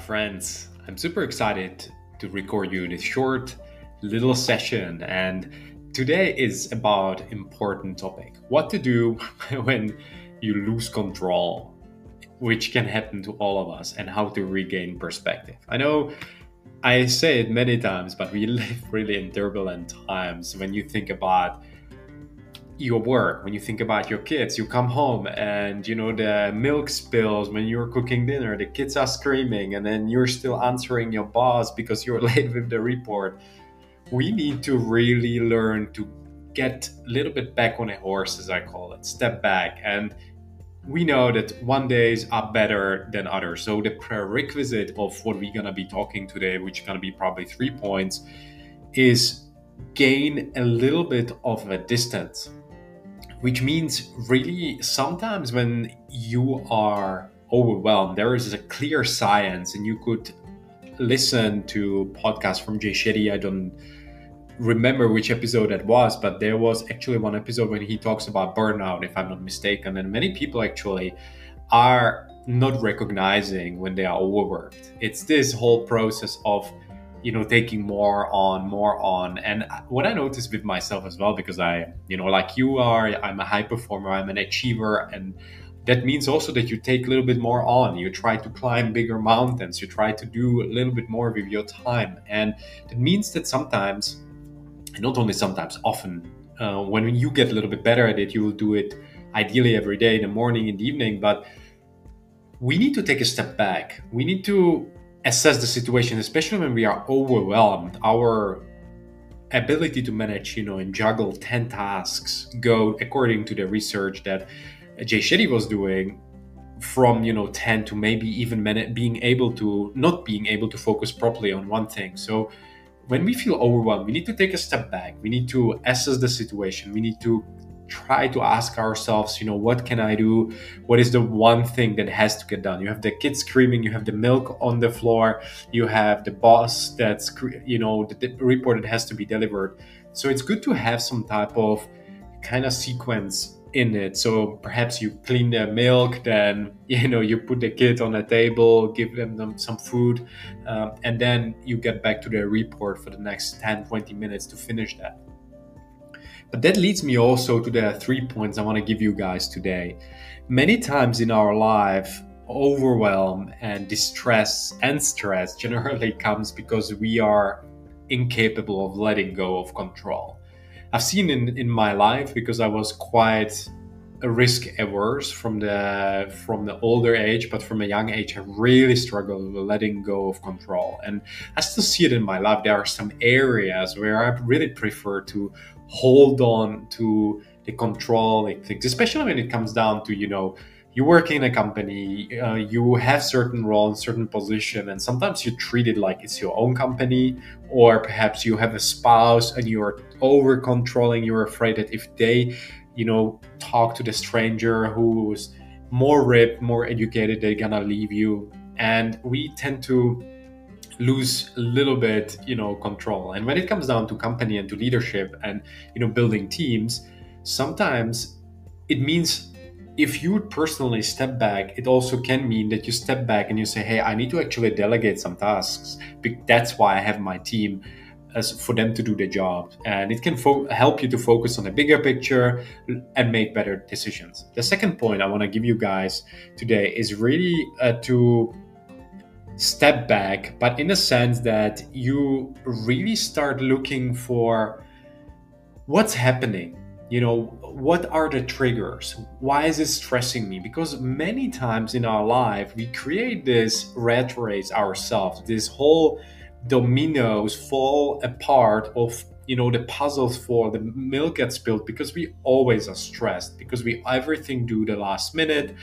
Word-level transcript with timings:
friends. 0.00 0.68
I'm 0.88 0.96
super 0.96 1.22
excited 1.22 1.90
to 2.18 2.28
record 2.28 2.72
you 2.72 2.88
this 2.88 3.02
short 3.02 3.54
little 4.02 4.34
session 4.34 5.02
and 5.02 5.52
today 5.92 6.34
is 6.36 6.72
about 6.72 7.20
important 7.30 7.98
topic. 7.98 8.34
What 8.48 8.70
to 8.70 8.78
do 8.78 9.12
when 9.64 9.96
you 10.40 10.54
lose 10.54 10.88
control, 10.88 11.74
which 12.38 12.72
can 12.72 12.86
happen 12.86 13.22
to 13.24 13.32
all 13.32 13.62
of 13.62 13.78
us 13.78 13.94
and 13.96 14.08
how 14.08 14.28
to 14.30 14.46
regain 14.46 14.98
perspective. 14.98 15.56
I 15.68 15.76
know 15.76 16.12
I 16.82 17.06
say 17.06 17.40
it 17.40 17.50
many 17.50 17.76
times, 17.78 18.14
but 18.14 18.32
we 18.32 18.46
live 18.60 18.82
really 18.90 19.22
in 19.22 19.30
turbulent 19.30 19.94
times 20.06 20.56
when 20.56 20.72
you 20.72 20.82
think 20.88 21.10
about 21.10 21.62
your 22.80 23.00
work. 23.00 23.44
When 23.44 23.52
you 23.52 23.60
think 23.60 23.80
about 23.80 24.08
your 24.08 24.20
kids 24.20 24.56
you 24.56 24.64
come 24.64 24.88
home 24.88 25.26
and 25.26 25.86
you 25.86 25.94
know 25.94 26.12
the 26.12 26.50
milk 26.54 26.88
spills 26.88 27.50
when 27.50 27.66
you're 27.66 27.88
cooking 27.88 28.26
dinner 28.26 28.56
the 28.56 28.66
kids 28.66 28.96
are 28.96 29.06
screaming 29.06 29.74
and 29.74 29.84
then 29.84 30.08
you're 30.08 30.26
still 30.26 30.60
answering 30.62 31.12
your 31.12 31.24
boss 31.24 31.70
because 31.72 32.06
you're 32.06 32.20
late 32.30 32.52
with 32.52 32.70
the 32.70 32.80
report. 32.80 33.40
We 34.10 34.32
need 34.32 34.62
to 34.64 34.76
really 34.78 35.40
learn 35.40 35.92
to 35.92 36.08
get 36.54 36.90
a 37.06 37.08
little 37.08 37.32
bit 37.32 37.54
back 37.54 37.78
on 37.78 37.90
a 37.90 37.96
horse 37.96 38.40
as 38.40 38.50
i 38.50 38.60
call 38.60 38.92
it 38.92 39.04
step 39.04 39.42
back. 39.42 39.78
And 39.84 40.14
we 40.88 41.04
know 41.04 41.30
that 41.30 41.62
one 41.62 41.86
days 41.86 42.26
are 42.32 42.50
better 42.50 43.08
than 43.12 43.26
others. 43.26 43.60
So 43.62 43.82
the 43.82 43.90
prerequisite 43.90 44.94
of 44.98 45.22
what 45.24 45.36
we're 45.36 45.52
going 45.52 45.66
to 45.66 45.72
be 45.72 45.84
talking 45.84 46.26
today 46.26 46.56
which 46.58 46.80
is 46.80 46.86
going 46.86 46.96
to 46.96 47.00
be 47.00 47.12
probably 47.12 47.44
three 47.44 47.70
points 47.70 48.22
is 48.94 49.42
gain 49.94 50.52
a 50.56 50.62
little 50.62 51.04
bit 51.04 51.32
of 51.44 51.68
a 51.70 51.78
distance 51.78 52.50
which 53.40 53.62
means 53.62 54.10
really 54.28 54.80
sometimes 54.82 55.52
when 55.52 55.92
you 56.08 56.64
are 56.70 57.30
overwhelmed, 57.52 58.16
there 58.16 58.34
is 58.34 58.52
a 58.52 58.58
clear 58.58 59.04
science, 59.04 59.74
and 59.74 59.84
you 59.84 59.98
could 59.98 60.32
listen 60.98 61.62
to 61.64 62.14
podcasts 62.22 62.62
from 62.62 62.78
Jay 62.78 62.92
Shetty. 62.92 63.32
I 63.32 63.38
don't 63.38 63.72
remember 64.58 65.08
which 65.08 65.30
episode 65.30 65.70
that 65.70 65.84
was, 65.86 66.16
but 66.16 66.38
there 66.38 66.58
was 66.58 66.88
actually 66.90 67.16
one 67.16 67.34
episode 67.34 67.70
when 67.70 67.80
he 67.80 67.96
talks 67.96 68.28
about 68.28 68.54
burnout, 68.54 69.04
if 69.04 69.16
I'm 69.16 69.30
not 69.30 69.40
mistaken. 69.42 69.96
And 69.96 70.12
many 70.12 70.34
people 70.34 70.62
actually 70.62 71.14
are 71.70 72.28
not 72.46 72.80
recognizing 72.82 73.78
when 73.78 73.94
they 73.94 74.04
are 74.04 74.18
overworked. 74.18 74.92
It's 75.00 75.24
this 75.24 75.52
whole 75.52 75.86
process 75.86 76.38
of 76.44 76.70
you 77.22 77.32
know 77.32 77.44
taking 77.44 77.82
more 77.82 78.32
on 78.32 78.68
more 78.68 79.00
on. 79.00 79.38
And 79.38 79.66
what 79.88 80.06
i 80.06 80.12
notice 80.12 80.50
with 80.50 80.64
myself 80.64 81.04
as 81.04 81.18
well 81.18 81.34
because 81.34 81.58
i 81.58 81.92
you 82.08 82.16
know 82.16 82.26
like 82.26 82.56
you 82.56 82.78
are 82.78 83.08
i'm 83.22 83.40
a 83.40 83.44
high 83.44 83.62
performer 83.62 84.10
i'm 84.10 84.28
an 84.28 84.38
achiever 84.38 85.10
and 85.12 85.34
that 85.86 86.04
means 86.04 86.28
also 86.28 86.52
that 86.52 86.68
you 86.68 86.76
take 86.76 87.06
a 87.06 87.08
little 87.08 87.24
bit 87.24 87.38
more 87.38 87.64
on. 87.64 87.96
You 87.96 88.10
try 88.10 88.36
to 88.36 88.50
climb 88.50 88.92
bigger 88.92 89.18
mountains. 89.18 89.80
You 89.80 89.88
try 89.88 90.12
to 90.12 90.26
do 90.26 90.62
a 90.62 90.68
little 90.72 90.92
bit 90.92 91.08
more 91.08 91.30
with 91.32 91.46
your 91.46 91.64
time. 91.64 92.20
And 92.28 92.54
it 92.90 92.98
means 92.98 93.32
that 93.32 93.46
sometimes 93.46 94.20
not 94.98 95.16
only 95.16 95.32
sometimes 95.32 95.78
often 95.82 96.30
uh, 96.60 96.82
when 96.82 97.14
you 97.14 97.30
get 97.30 97.50
a 97.50 97.54
little 97.54 97.70
bit 97.70 97.82
better 97.82 98.06
at 98.06 98.18
it 98.18 98.34
you 98.34 98.42
will 98.44 98.58
do 98.66 98.74
it 98.74 98.94
ideally 99.34 99.76
every 99.76 99.96
day 99.96 100.16
in 100.16 100.22
the 100.22 100.28
morning 100.28 100.68
in 100.68 100.76
the 100.76 100.84
evening. 100.84 101.18
But 101.18 101.46
we 102.60 102.76
need 102.76 102.94
to 102.94 103.02
take 103.02 103.20
a 103.20 103.24
step 103.24 103.56
back. 103.56 104.02
We 104.12 104.24
need 104.24 104.44
to 104.44 104.90
assess 105.24 105.58
the 105.58 105.66
situation, 105.66 106.18
especially 106.18 106.58
when 106.58 106.74
we 106.74 106.84
are 106.84 107.04
overwhelmed. 107.08 107.98
Our 108.04 108.62
ability 109.52 110.02
to 110.02 110.12
manage, 110.12 110.56
you 110.56 110.64
know, 110.64 110.78
and 110.78 110.94
juggle 110.94 111.32
10 111.32 111.68
tasks 111.68 112.54
go 112.60 112.96
according 113.00 113.44
to 113.46 113.54
the 113.54 113.66
research 113.66 114.22
that 114.24 114.48
Jay 115.04 115.18
Shetty 115.18 115.50
was 115.50 115.66
doing 115.66 116.20
from, 116.80 117.24
you 117.24 117.32
know, 117.32 117.48
10 117.48 117.84
to 117.86 117.94
maybe 117.94 118.28
even 118.40 118.62
being 118.94 119.22
able 119.22 119.52
to 119.52 119.92
not 119.94 120.24
being 120.24 120.46
able 120.46 120.68
to 120.68 120.78
focus 120.78 121.12
properly 121.12 121.52
on 121.52 121.68
one 121.68 121.86
thing. 121.86 122.16
So 122.16 122.50
when 123.08 123.24
we 123.24 123.34
feel 123.34 123.54
overwhelmed, 123.54 124.06
we 124.06 124.12
need 124.12 124.26
to 124.26 124.34
take 124.34 124.54
a 124.54 124.58
step 124.58 124.90
back. 124.90 125.16
We 125.20 125.28
need 125.28 125.48
to 125.48 125.80
assess 125.84 126.18
the 126.18 126.28
situation. 126.28 126.92
We 126.92 127.00
need 127.00 127.20
to 127.22 127.44
try 127.90 128.28
to 128.28 128.40
ask 128.40 128.78
ourselves, 128.78 129.40
you 129.40 129.46
know, 129.46 129.56
what 129.56 129.84
can 129.84 130.00
I 130.00 130.14
do? 130.14 130.52
What 130.86 130.98
is 130.98 131.10
the 131.12 131.20
one 131.20 131.64
thing 131.64 131.96
that 131.96 132.08
has 132.08 132.36
to 132.38 132.46
get 132.46 132.62
done? 132.62 132.80
You 132.80 132.88
have 132.88 133.02
the 133.02 133.10
kids 133.10 133.40
screaming, 133.40 133.82
you 133.82 133.90
have 133.90 134.04
the 134.04 134.12
milk 134.12 134.56
on 134.60 134.78
the 134.78 134.90
floor, 134.90 135.42
you 135.72 135.86
have 135.86 136.24
the 136.24 136.30
boss 136.30 136.90
that's, 136.90 137.30
you 137.66 137.78
know, 137.78 138.06
the, 138.06 138.14
the 138.14 138.44
report 138.44 138.80
that 138.80 138.88
has 138.88 139.04
to 139.06 139.14
be 139.14 139.26
delivered. 139.26 139.78
So 140.12 140.28
it's 140.28 140.42
good 140.42 140.62
to 140.62 140.72
have 140.72 141.02
some 141.02 141.24
type 141.24 141.56
of 141.56 141.86
kind 142.42 142.64
of 142.64 142.72
sequence 142.72 143.60
in 143.72 143.94
it. 143.94 144.16
So 144.16 144.58
perhaps 144.62 145.00
you 145.00 145.10
clean 145.24 145.50
the 145.50 145.66
milk, 145.66 146.22
then 146.24 146.72
you 146.88 147.08
know 147.08 147.20
you 147.20 147.38
put 147.38 147.60
the 147.60 147.70
kid 147.70 148.00
on 148.00 148.14
a 148.16 148.22
table, 148.22 148.92
give 148.92 149.14
them 149.14 149.58
some 149.58 149.76
food, 149.76 150.26
um, 150.66 150.92
and 151.04 151.20
then 151.20 151.54
you 151.64 151.76
get 151.76 152.02
back 152.02 152.20
to 152.22 152.28
the 152.28 152.46
report 152.46 153.02
for 153.02 153.10
the 153.10 153.18
next 153.18 153.60
10, 153.60 153.84
20 153.84 154.14
minutes 154.14 154.46
to 154.46 154.56
finish 154.56 154.96
that. 154.98 155.18
But 156.50 156.62
that 156.62 156.76
leads 156.76 157.02
me 157.04 157.16
also 157.16 157.60
to 157.60 157.70
the 157.70 157.94
three 158.00 158.26
points 158.26 158.58
I 158.58 158.62
want 158.62 158.76
to 158.76 158.82
give 158.82 159.00
you 159.00 159.12
guys 159.12 159.48
today. 159.48 159.96
Many 160.48 160.78
times 160.78 161.20
in 161.20 161.30
our 161.30 161.54
life, 161.54 162.20
overwhelm 162.48 163.52
and 163.60 163.86
distress 163.86 164.74
and 164.82 165.00
stress 165.00 165.54
generally 165.54 166.12
comes 166.26 166.50
because 166.50 166.92
we 166.94 167.20
are 167.20 167.64
incapable 168.08 168.86
of 168.86 168.96
letting 168.96 169.32
go 169.34 169.58
of 169.58 169.74
control. 169.74 170.38
I've 170.92 171.04
seen 171.04 171.30
in, 171.30 171.56
in 171.56 171.70
my 171.70 171.92
life 171.92 172.34
because 172.34 172.58
I 172.58 172.66
was 172.66 172.90
quite 172.92 173.68
risk 174.28 174.66
averse 174.78 175.32
from 175.32 175.58
the 175.60 176.30
from 176.44 176.66
the 176.66 176.78
older 176.80 177.14
age, 177.14 177.50
but 177.50 177.62
from 177.62 177.80
a 177.80 177.86
young 177.86 178.10
age, 178.10 178.36
I 178.36 178.40
really 178.40 178.96
struggled 178.96 179.54
with 179.54 179.64
letting 179.64 180.02
go 180.02 180.28
of 180.28 180.42
control. 180.42 181.00
And 181.04 181.22
I 181.56 181.60
still 181.60 181.84
see 181.84 182.04
it 182.04 182.12
in 182.12 182.22
my 182.22 182.38
life. 182.38 182.64
There 182.64 182.74
are 182.74 182.84
some 182.84 183.12
areas 183.20 183.96
where 183.96 184.22
I 184.22 184.38
really 184.40 184.68
prefer 184.68 185.22
to 185.22 185.52
hold 185.90 186.40
on 186.40 186.86
to 186.88 187.42
the 187.64 187.72
controlling 187.72 188.62
things, 188.62 188.84
especially 188.84 189.24
when 189.24 189.38
it 189.38 189.50
comes 189.50 189.72
down 189.72 190.04
to, 190.04 190.14
you 190.14 190.28
know, 190.28 190.56
you 190.92 191.04
work 191.04 191.30
in 191.30 191.44
a 191.44 191.50
company, 191.50 192.38
uh, 192.40 192.54
you 192.54 192.94
have 192.94 193.22
certain 193.22 193.64
role, 193.64 193.94
certain 193.94 194.26
position, 194.26 194.88
and 194.88 195.00
sometimes 195.00 195.44
you 195.44 195.56
treat 195.56 195.86
it 195.86 195.96
like 195.96 196.22
it's 196.22 196.40
your 196.40 196.56
own 196.56 196.74
company, 196.74 197.36
or 197.68 198.00
perhaps 198.00 198.44
you 198.44 198.56
have 198.56 198.74
a 198.74 198.78
spouse 198.80 199.56
and 199.56 199.68
you're 199.68 200.00
over 200.20 200.56
controlling. 200.56 201.22
You're 201.22 201.44
afraid 201.44 201.76
that 201.76 201.92
if 201.92 202.14
they, 202.16 202.56
you 202.96 203.04
know, 203.04 203.40
talk 203.58 203.94
to 203.96 204.02
the 204.02 204.12
stranger 204.12 204.86
who's 204.86 205.54
more 205.90 206.24
ripped, 206.24 206.60
more 206.60 206.86
educated, 206.86 207.40
they're 207.40 207.54
gonna 207.54 207.80
leave 207.80 208.12
you. 208.12 208.50
And 208.76 209.18
we 209.22 209.52
tend 209.56 209.82
to 209.84 210.24
lose 211.00 211.50
a 211.56 211.60
little 211.60 211.96
bit 211.96 212.36
you 212.46 212.54
know 212.54 212.76
control. 212.76 213.32
And 213.32 213.44
when 213.46 213.56
it 213.56 213.68
comes 213.68 213.86
down 213.86 214.06
to 214.08 214.16
company 214.16 214.58
and 214.58 214.68
to 214.68 214.76
leadership 214.76 215.36
and 215.42 215.62
you 215.94 216.00
know 216.00 216.08
building 216.08 216.48
teams 216.48 217.06
sometimes 217.42 218.36
it 218.88 219.00
means 219.00 219.52
if 219.96 220.22
you 220.22 220.40
personally 220.40 221.02
step 221.02 221.38
back 221.38 221.76
it 221.78 221.86
also 221.86 222.20
can 222.20 222.46
mean 222.48 222.68
that 222.68 222.86
you 222.86 222.92
step 222.92 223.26
back 223.26 223.50
and 223.50 223.58
you 223.58 223.64
say 223.64 223.82
hey 223.82 224.00
i 224.00 224.14
need 224.14 224.30
to 224.30 224.40
actually 224.40 224.70
delegate 224.70 225.18
some 225.18 225.36
tasks. 225.36 225.98
That's 226.46 226.78
why 226.78 226.96
i 226.96 227.00
have 227.00 227.18
my 227.18 227.38
team 227.38 227.82
as 228.34 228.60
for 228.60 228.74
them 228.74 228.94
to 228.94 229.02
do 229.02 229.16
the 229.16 229.26
job. 229.26 229.72
And 229.84 230.12
it 230.12 230.22
can 230.22 230.36
fo- 230.36 230.68
help 230.68 231.02
you 231.02 231.08
to 231.08 231.18
focus 231.18 231.58
on 231.58 231.64
the 231.64 231.70
bigger 231.72 231.98
picture 231.98 232.64
and 233.16 233.32
make 233.32 233.52
better 233.54 233.84
decisions. 233.88 234.44
The 234.54 234.62
second 234.62 234.98
point 234.98 235.22
i 235.22 235.26
want 235.26 235.42
to 235.42 235.48
give 235.48 235.64
you 235.64 235.74
guys 235.74 236.22
today 236.56 236.92
is 236.96 237.14
really 237.14 237.54
uh, 237.80 237.94
to 238.02 238.54
step 239.56 240.08
back, 240.08 240.58
but 240.58 240.78
in 240.80 240.90
a 240.90 240.96
sense 240.96 241.40
that 241.40 241.84
you 241.92 242.54
really 242.64 243.16
start 243.16 243.60
looking 243.60 244.14
for 244.14 244.84
what's 245.86 246.14
happening. 246.14 246.76
You 247.10 247.20
know, 247.20 247.42
what 247.62 248.06
are 248.06 248.28
the 248.30 248.42
triggers? 248.42 249.16
Why 249.40 249.66
is 249.66 249.80
it 249.80 249.86
stressing 249.86 250.48
me? 250.48 250.60
Because 250.60 251.00
many 251.00 251.48
times 251.48 251.94
in 251.94 252.04
our 252.04 252.24
life, 252.24 252.74
we 252.76 252.86
create 252.86 253.44
this 253.44 253.92
rat 253.96 254.36
race 254.36 254.70
ourselves, 254.70 255.42
this 255.42 255.66
whole 255.66 256.20
dominoes 256.68 257.56
fall 257.68 258.20
apart 258.22 258.92
of 258.94 259.24
you 259.46 259.56
know 259.56 259.70
the 259.70 259.80
puzzles 259.80 260.36
for 260.36 260.70
the 260.70 260.78
milk 260.78 261.36
gets 261.36 261.56
spilled 261.56 261.84
because 261.84 262.14
we 262.14 262.34
always 262.44 262.86
are 262.86 262.94
stressed 262.94 263.58
because 263.58 263.82
we 263.82 264.00
everything 264.06 264.66
do 264.66 264.84
the 264.84 264.94
last 264.94 265.34
minute 265.34 265.74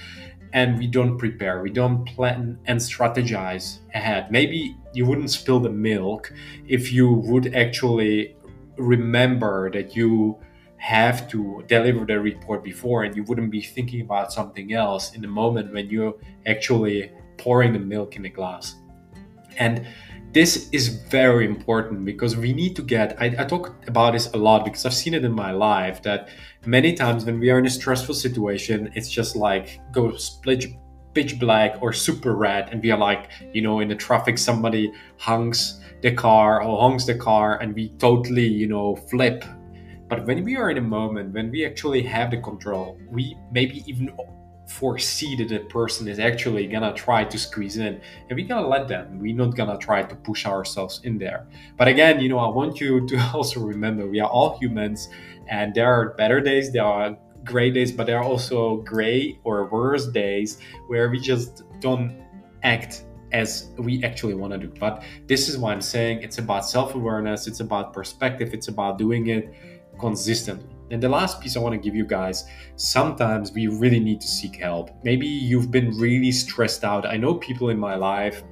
and 0.57 0.79
we 0.79 0.87
don't 0.87 1.19
prepare, 1.19 1.61
we 1.61 1.69
don't 1.69 2.03
plan 2.03 2.57
and 2.65 2.79
strategize 2.79 3.77
ahead. 3.93 4.31
Maybe 4.31 4.75
you 4.91 5.05
wouldn't 5.05 5.29
spill 5.29 5.59
the 5.59 5.69
milk 5.69 6.33
if 6.67 6.91
you 6.91 7.13
would 7.29 7.55
actually 7.55 8.35
remember 8.75 9.69
that 9.69 9.95
you 9.95 10.35
have 10.77 11.29
to 11.29 11.63
deliver 11.67 12.05
the 12.05 12.19
report 12.19 12.63
before 12.63 13.03
and 13.03 13.15
you 13.15 13.23
wouldn't 13.25 13.51
be 13.51 13.61
thinking 13.61 14.01
about 14.01 14.33
something 14.33 14.73
else 14.73 15.13
in 15.13 15.21
the 15.21 15.27
moment 15.27 15.71
when 15.75 15.91
you're 15.91 16.15
actually 16.47 17.11
pouring 17.37 17.73
the 17.73 17.83
milk 17.95 18.15
in 18.15 18.23
the 18.23 18.29
glass. 18.29 18.77
And 19.57 19.85
this 20.37 20.69
is 20.71 20.89
very 21.09 21.47
important 21.47 22.05
because 22.05 22.37
we 22.37 22.53
need 22.53 22.75
to 22.75 22.83
get 22.83 23.19
I, 23.19 23.25
I, 23.39 23.43
talk 23.43 23.73
about 23.87 24.13
this 24.13 24.27
a 24.33 24.37
lot 24.37 24.63
because 24.65 24.85
i've 24.85 24.93
seen 24.93 25.15
it 25.15 25.25
in 25.25 25.31
my 25.31 25.49
life 25.49 26.03
that 26.03 26.29
many 26.63 26.93
times 26.93 27.25
when 27.25 27.39
we 27.39 27.49
are 27.49 27.57
in 27.57 27.65
a 27.65 27.71
stressful 27.71 28.13
situation 28.13 28.91
it's 28.93 29.09
just 29.09 29.35
like 29.35 29.79
go 29.91 30.15
split 30.15 30.65
pitch 31.15 31.39
black 31.39 31.81
or 31.81 31.91
super 31.91 32.35
red 32.35 32.69
and 32.71 32.83
we 32.83 32.91
are 32.91 32.99
like 32.99 33.31
you 33.51 33.63
know 33.63 33.79
in 33.79 33.87
the 33.87 33.95
traffic 33.95 34.37
somebody 34.37 34.93
honks 35.17 35.81
the 36.03 36.11
car 36.11 36.61
or 36.61 36.77
honks 36.81 37.07
the 37.07 37.15
car 37.15 37.59
and 37.59 37.73
we 37.73 37.89
totally 37.97 38.45
you 38.45 38.67
know 38.67 38.95
flip. 39.09 39.43
But 40.07 40.27
when 40.27 40.43
we 40.43 40.55
are 40.55 40.69
in 40.69 40.77
a 40.77 40.87
moment 40.97 41.33
when 41.33 41.49
we 41.49 41.65
actually 41.65 42.03
have 42.03 42.29
the 42.29 42.37
control 42.37 42.99
we 43.09 43.35
maybe 43.51 43.83
even 43.87 44.11
foresee 44.67 45.35
that 45.35 45.49
the 45.49 45.59
person 45.59 46.07
is 46.07 46.19
actually 46.19 46.67
gonna 46.67 46.93
try 46.93 47.23
to 47.23 47.37
squeeze 47.37 47.77
in. 47.77 48.01
And 48.29 48.35
we 48.35 48.43
gotta 48.43 48.67
let 48.67 48.87
them. 48.87 49.19
We're 49.19 49.35
not 49.35 49.55
gonna 49.55 49.77
try 49.77 50.03
to 50.03 50.15
push 50.15 50.45
ourselves 50.45 51.01
in 51.03 51.17
there. 51.17 51.47
But 51.77 51.87
again 51.87 52.19
you 52.19 52.29
know 52.29 52.39
i 52.39 52.47
want 52.47 52.79
you 52.79 53.07
to 53.07 53.17
also 53.33 53.59
remember 53.59 54.07
we 54.07 54.19
are 54.19 54.29
all 54.29 54.57
humans 54.59 55.09
and 55.47 55.73
there 55.73 55.91
are 55.91 56.13
better 56.15 56.39
days 56.41 56.71
there 56.71 56.83
are 56.83 57.17
great 57.43 57.73
days 57.73 57.91
but 57.91 58.05
there 58.05 58.17
are 58.17 58.23
also 58.23 58.77
gray 58.77 59.39
or 59.43 59.65
worse 59.69 60.07
days 60.07 60.59
where 60.87 61.09
we 61.09 61.19
just 61.19 61.63
don't 61.79 62.21
act 62.63 63.05
as 63.31 63.71
we 63.77 64.03
actually 64.05 64.33
want 64.33 64.53
to 64.53 64.57
do. 64.57 64.71
But 64.79 65.03
this 65.27 65.49
is 65.49 65.57
why 65.57 65.73
i'm 65.73 65.81
saying 65.81 66.21
it's 66.21 66.37
about 66.37 66.65
self-awareness 66.65 67.47
it's 67.47 67.61
about 67.61 67.93
perspective 67.93 68.53
it's 68.53 68.67
about 68.67 68.97
doing 68.97 69.27
it 69.27 69.53
consistently 69.99 70.76
and 70.91 71.01
the 71.01 71.09
last 71.09 71.41
piece 71.41 71.57
I 71.57 71.59
want 71.59 71.73
to 71.73 71.79
give 71.79 71.95
you 71.95 72.05
guys 72.05 72.45
sometimes 72.75 73.51
we 73.51 73.67
really 73.67 73.99
need 73.99 74.21
to 74.21 74.27
seek 74.27 74.55
help. 74.57 74.91
Maybe 75.03 75.27
you've 75.27 75.71
been 75.71 75.97
really 75.97 76.31
stressed 76.31 76.83
out. 76.83 77.05
I 77.05 77.17
know 77.17 77.35
people 77.35 77.69
in 77.69 77.79
my 77.79 77.95
life 77.95 78.43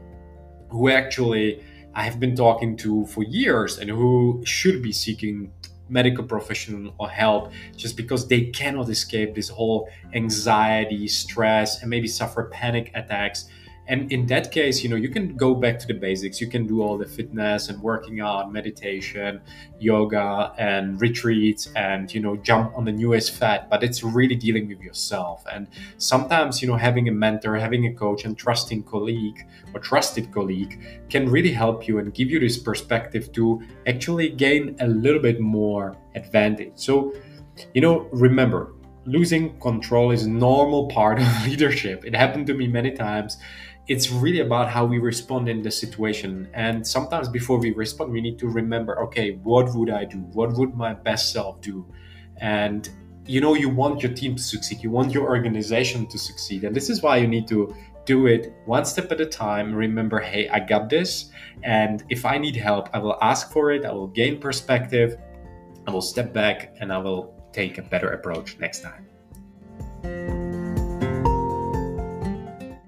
who 0.69 0.89
actually 0.89 1.63
I 1.93 2.03
have 2.03 2.19
been 2.19 2.35
talking 2.35 2.75
to 2.77 3.05
for 3.05 3.23
years 3.23 3.77
and 3.77 3.89
who 3.89 4.41
should 4.45 4.81
be 4.81 4.91
seeking 4.91 5.51
medical 5.87 6.23
professional 6.23 6.93
or 6.97 7.09
help 7.09 7.51
just 7.75 7.95
because 7.95 8.27
they 8.27 8.45
cannot 8.47 8.89
escape 8.89 9.35
this 9.35 9.49
whole 9.49 9.87
anxiety, 10.13 11.07
stress, 11.07 11.81
and 11.81 11.89
maybe 11.89 12.07
suffer 12.07 12.45
panic 12.45 12.91
attacks 12.95 13.45
and 13.87 14.11
in 14.11 14.25
that 14.27 14.51
case 14.51 14.83
you 14.83 14.89
know 14.89 14.95
you 14.95 15.09
can 15.09 15.35
go 15.35 15.53
back 15.53 15.79
to 15.79 15.87
the 15.87 15.93
basics. 15.93 16.41
You 16.41 16.47
can 16.47 16.65
do 16.67 16.81
all 16.81 16.97
the 16.97 17.05
fitness 17.05 17.69
and 17.69 17.81
working 17.81 18.19
out 18.19 18.51
meditation 18.51 19.41
yoga 19.79 20.53
and 20.57 20.99
retreats 21.01 21.69
and 21.75 22.13
you 22.13 22.21
know 22.21 22.35
jump 22.37 22.75
on 22.77 22.85
the 22.85 22.91
newest 22.91 23.31
fad 23.33 23.67
but 23.69 23.83
it's 23.83 24.03
really 24.03 24.35
dealing 24.35 24.67
with 24.67 24.79
yourself. 24.79 25.43
And 25.51 25.67
sometimes 25.97 26.61
you 26.61 26.67
know 26.67 26.75
having 26.75 27.07
a 27.07 27.11
mentor 27.11 27.55
having 27.55 27.87
a 27.87 27.93
coach 27.93 28.25
and 28.25 28.37
trusting 28.37 28.83
colleague 28.83 29.45
or 29.73 29.79
trusted 29.79 30.31
colleague 30.31 30.79
can 31.09 31.29
really 31.29 31.51
help 31.51 31.87
you 31.87 31.99
and 31.99 32.13
give 32.13 32.29
you 32.29 32.39
this 32.39 32.57
perspective 32.57 33.31
to 33.33 33.61
actually 33.87 34.29
gain 34.29 34.75
a 34.79 34.87
little 34.87 35.21
bit 35.21 35.39
more 35.39 35.95
advantage. 36.15 36.73
So 36.75 37.13
you 37.73 37.81
know 37.81 38.07
remember 38.11 38.75
losing 39.05 39.57
control 39.59 40.11
is 40.11 40.23
a 40.23 40.29
normal 40.29 40.87
part 40.87 41.19
of 41.19 41.27
leadership. 41.45 42.05
It 42.05 42.15
happened 42.15 42.47
to 42.47 42.53
me 42.53 42.67
many 42.67 42.91
times 42.91 43.37
it's 43.87 44.09
really 44.09 44.39
about 44.39 44.69
how 44.69 44.85
we 44.85 44.97
respond 44.97 45.47
in 45.47 45.61
the 45.61 45.71
situation. 45.71 46.49
And 46.53 46.85
sometimes 46.85 47.29
before 47.29 47.59
we 47.59 47.71
respond, 47.71 48.11
we 48.11 48.21
need 48.21 48.39
to 48.39 48.47
remember 48.47 48.99
okay, 49.03 49.33
what 49.43 49.73
would 49.75 49.89
I 49.89 50.05
do? 50.05 50.17
What 50.17 50.53
would 50.53 50.75
my 50.75 50.93
best 50.93 51.31
self 51.31 51.61
do? 51.61 51.85
And 52.37 52.89
you 53.27 53.41
know, 53.41 53.55
you 53.55 53.69
want 53.69 54.03
your 54.03 54.13
team 54.13 54.35
to 54.35 54.43
succeed, 54.43 54.83
you 54.83 54.91
want 54.91 55.11
your 55.11 55.27
organization 55.27 56.07
to 56.07 56.17
succeed. 56.17 56.63
And 56.63 56.75
this 56.75 56.89
is 56.89 57.01
why 57.01 57.17
you 57.17 57.27
need 57.27 57.47
to 57.47 57.75
do 58.05 58.27
it 58.27 58.53
one 58.65 58.85
step 58.85 59.11
at 59.11 59.19
a 59.19 59.25
time. 59.25 59.73
Remember, 59.73 60.19
hey, 60.19 60.47
I 60.49 60.59
got 60.59 60.89
this. 60.89 61.31
And 61.63 62.03
if 62.09 62.23
I 62.23 62.37
need 62.37 62.55
help, 62.55 62.89
I 62.93 62.99
will 62.99 63.17
ask 63.21 63.51
for 63.51 63.71
it, 63.71 63.83
I 63.83 63.91
will 63.91 64.07
gain 64.07 64.39
perspective, 64.39 65.17
I 65.87 65.91
will 65.91 66.01
step 66.01 66.33
back, 66.33 66.75
and 66.79 66.93
I 66.93 66.99
will 66.99 67.33
take 67.51 67.77
a 67.77 67.81
better 67.81 68.09
approach 68.09 68.59
next 68.59 68.81
time. 68.81 69.07